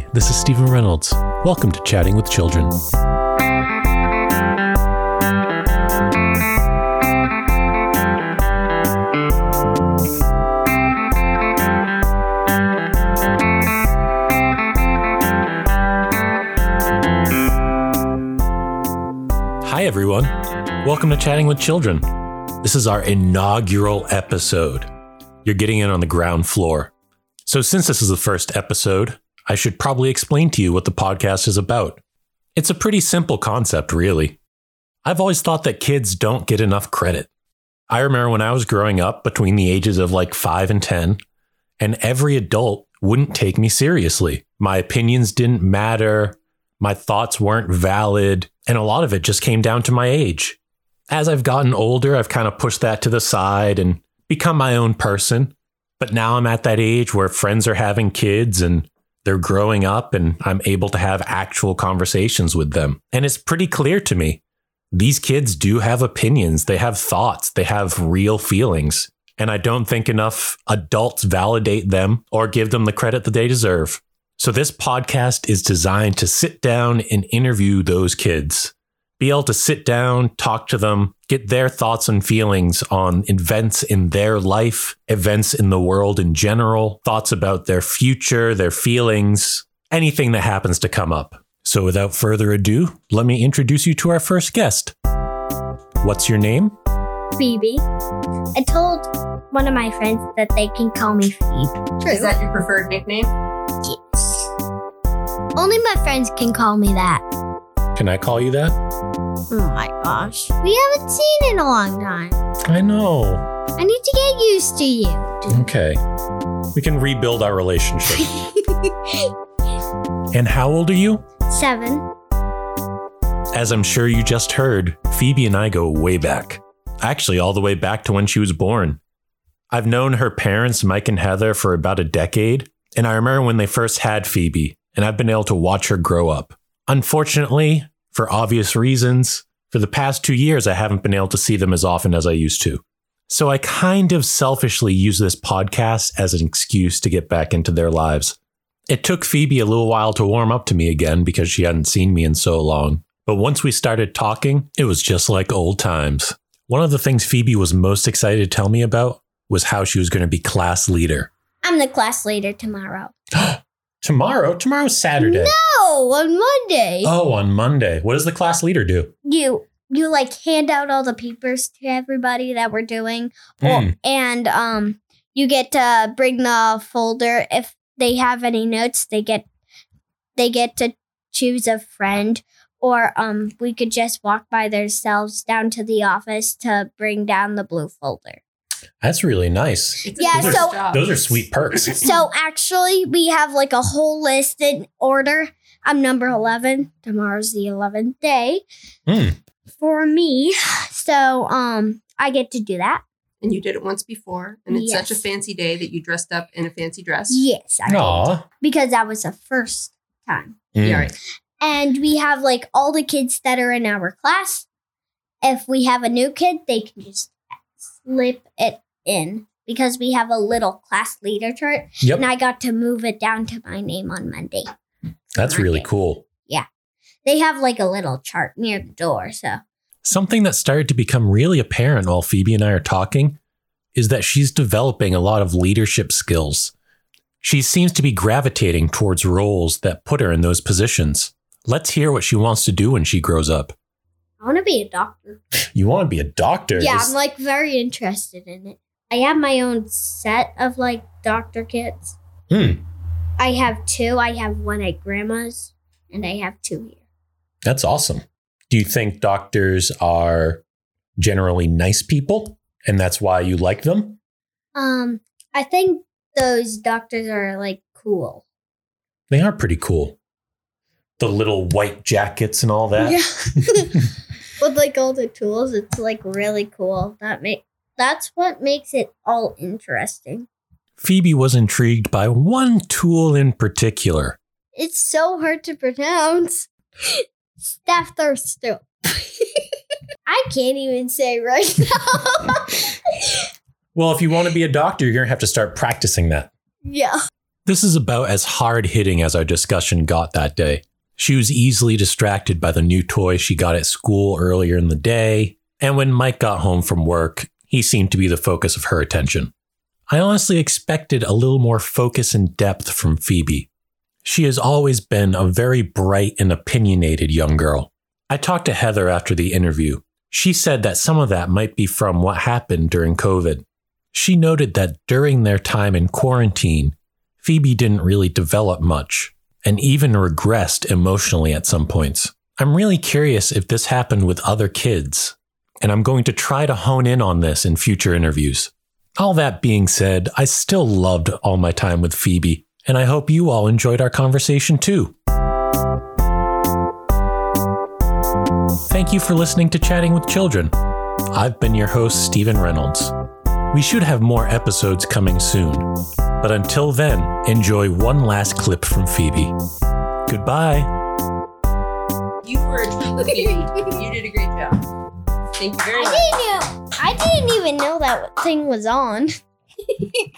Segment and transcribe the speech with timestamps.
[0.00, 1.12] Hi, this is Stephen Reynolds.
[1.44, 2.70] Welcome to Chatting with Children.
[19.66, 20.24] Hi, everyone.
[20.86, 22.00] Welcome to Chatting with Children.
[22.62, 24.90] This is our inaugural episode.
[25.44, 26.92] You're getting in on the ground floor.
[27.44, 29.18] So, since this is the first episode,
[29.50, 32.00] I should probably explain to you what the podcast is about.
[32.54, 34.38] It's a pretty simple concept, really.
[35.04, 37.26] I've always thought that kids don't get enough credit.
[37.88, 41.18] I remember when I was growing up between the ages of like 5 and 10,
[41.80, 44.44] and every adult wouldn't take me seriously.
[44.60, 46.38] My opinions didn't matter,
[46.78, 50.60] my thoughts weren't valid, and a lot of it just came down to my age.
[51.08, 54.76] As I've gotten older, I've kind of pushed that to the side and become my
[54.76, 55.56] own person.
[55.98, 58.88] But now I'm at that age where friends are having kids and
[59.24, 63.00] they're growing up, and I'm able to have actual conversations with them.
[63.12, 64.42] And it's pretty clear to me
[64.92, 69.08] these kids do have opinions, they have thoughts, they have real feelings.
[69.38, 73.48] And I don't think enough adults validate them or give them the credit that they
[73.48, 74.02] deserve.
[74.36, 78.74] So, this podcast is designed to sit down and interview those kids,
[79.20, 83.82] be able to sit down, talk to them, get their thoughts and feelings on events
[83.82, 89.66] in their life, events in the world in general, thoughts about their future, their feelings,
[89.92, 91.44] anything that happens to come up.
[91.66, 94.94] So, without further ado, let me introduce you to our first guest.
[96.04, 96.70] What's your name?
[97.36, 97.76] Phoebe.
[97.78, 99.06] I told
[99.50, 102.10] one of my friends that they can call me Phoebe.
[102.10, 103.26] Is that your preferred nickname?
[103.84, 104.48] Yes.
[105.56, 107.20] Only my friends can call me that.
[107.96, 108.89] Can I call you that?
[109.52, 110.48] Oh my gosh.
[110.62, 112.30] We haven't seen in a long time.
[112.66, 113.34] I know.
[113.68, 115.08] I need to get used to you.
[115.62, 115.94] Okay.
[116.76, 118.18] We can rebuild our relationship.
[120.34, 121.24] and how old are you?
[121.50, 122.00] Seven.
[123.52, 126.60] As I'm sure you just heard, Phoebe and I go way back.
[127.00, 129.00] Actually, all the way back to when she was born.
[129.72, 133.56] I've known her parents, Mike and Heather, for about a decade, and I remember when
[133.56, 136.54] they first had Phoebe, and I've been able to watch her grow up.
[136.86, 137.84] Unfortunately,
[138.20, 141.72] for obvious reasons, for the past two years, I haven't been able to see them
[141.72, 142.84] as often as I used to.
[143.30, 147.70] So I kind of selfishly use this podcast as an excuse to get back into
[147.70, 148.38] their lives.
[148.90, 151.86] It took Phoebe a little while to warm up to me again because she hadn't
[151.86, 153.04] seen me in so long.
[153.24, 156.34] But once we started talking, it was just like old times.
[156.66, 159.98] One of the things Phoebe was most excited to tell me about was how she
[159.98, 161.32] was going to be class leader.
[161.62, 163.14] I'm the class leader tomorrow.
[164.02, 164.56] Tomorrow?
[164.56, 165.44] Tomorrow's Saturday.
[165.44, 167.02] No, on Monday.
[167.06, 168.00] Oh, on Monday.
[168.00, 169.12] What does the class leader do?
[169.24, 173.32] You you like hand out all the papers to everybody that we're doing.
[173.62, 173.98] Or- Mm.
[174.04, 175.00] and um
[175.34, 179.44] you get to bring the folder if they have any notes they get
[180.36, 180.94] they get to
[181.32, 182.42] choose a friend
[182.80, 187.54] or um we could just walk by themselves down to the office to bring down
[187.56, 188.40] the blue folder
[189.02, 190.04] That's really nice.
[190.06, 190.94] It's Yeah, good so- job.
[190.94, 191.84] Those are sweet perks.
[192.06, 195.48] so actually we have like a whole list in order
[195.84, 198.60] i'm number 11 tomorrow's the 11th day
[199.08, 199.28] Hmm.
[199.78, 200.52] for me
[200.90, 203.04] so um i get to do that
[203.42, 205.22] And you did it once before, and it's such a Yes.
[205.22, 207.30] fancy day that you dressed up in a fancy dress.
[207.32, 207.96] yes I did.
[207.96, 208.48] Aw.
[208.60, 209.94] because that was the first
[210.28, 210.88] time Mm.
[210.88, 211.18] Yeah, right.
[211.62, 214.66] and we have like all the kids that are in our class.
[215.42, 217.30] If we have a new kid, they can just
[217.78, 222.16] slip it in because we have a little class leader chart, Yep.
[222.18, 224.64] and I got to move it down to my name on Monday.
[225.36, 226.26] That's really cool.
[226.46, 226.66] Yeah.
[227.24, 229.56] They have like a little chart near the door, so
[230.02, 233.38] Something that started to become really apparent while Phoebe and I are talking
[233.94, 236.72] is that she's developing a lot of leadership skills.
[237.40, 241.34] She seems to be gravitating towards roles that put her in those positions.
[241.66, 243.74] Let's hear what she wants to do when she grows up.
[244.40, 245.42] I want to be a doctor.
[245.74, 246.78] You want to be a doctor?
[246.80, 248.80] Yeah, Is- I'm like very interested in it.
[249.10, 252.16] I have my own set of like doctor kits.
[252.48, 252.82] Hmm,
[253.38, 254.18] I have two.
[254.18, 255.74] I have one at grandma's,
[256.12, 257.06] and I have two here.
[257.64, 258.22] that's awesome.
[258.70, 260.62] Do you think doctors are
[261.18, 264.20] generally nice people and that's why you like them?
[264.76, 265.20] Um,
[265.52, 266.02] I think
[266.36, 268.46] those doctors are like cool.
[269.28, 270.18] They are pretty cool.
[271.18, 273.10] The little white jackets and all that.
[273.10, 273.92] Yeah.
[274.62, 277.16] With like all the tools, it's like really cool.
[277.20, 277.64] That make
[278.00, 280.48] that's what makes it all interesting.
[280.96, 284.38] Phoebe was intrigued by one tool in particular.
[284.72, 286.68] It's so hard to pronounce.
[287.58, 288.82] Stethoscope.
[290.26, 292.54] I can't even say right now.
[293.94, 296.28] Well, if you want to be a doctor, you're going to have to start practicing
[296.30, 296.52] that.
[296.82, 297.20] yeah.
[297.66, 300.82] This is about as hard hitting as our discussion got that day.
[301.16, 304.96] She was easily distracted by the new toy she got at school earlier in the
[304.96, 308.86] day, and when Mike got home from work, he seemed to be the focus of
[308.86, 309.52] her attention.
[310.10, 313.70] I honestly expected a little more focus and depth from Phoebe.
[314.24, 317.92] She has always been a very bright and opinionated young girl.
[318.28, 320.00] I talked to Heather after the interview.
[320.30, 323.64] She said that some of that might be from what happened during COVID.
[324.10, 326.96] She noted that during their time in quarantine,
[327.38, 329.32] Phoebe didn't really develop much
[329.64, 332.34] and even regressed emotionally at some points.
[332.58, 335.36] I'm really curious if this happened with other kids,
[335.80, 338.70] and I'm going to try to hone in on this in future interviews.
[339.18, 343.30] All that being said, I still loved all my time with Phoebe, and I hope
[343.30, 345.14] you all enjoyed our conversation too.
[348.88, 350.70] Thank you for listening to Chatting with Children.
[351.32, 353.12] I've been your host, Stephen Reynolds.
[353.74, 355.72] We should have more episodes coming soon,
[356.16, 359.52] but until then, enjoy one last clip from Phoebe.
[360.28, 360.78] Goodbye.
[362.44, 364.04] You were a true Phoebe.
[364.04, 364.99] You did a great job.
[365.60, 366.12] Thank you very I much.
[366.14, 366.88] didn't know.
[367.02, 369.28] I didn't even know that thing was on.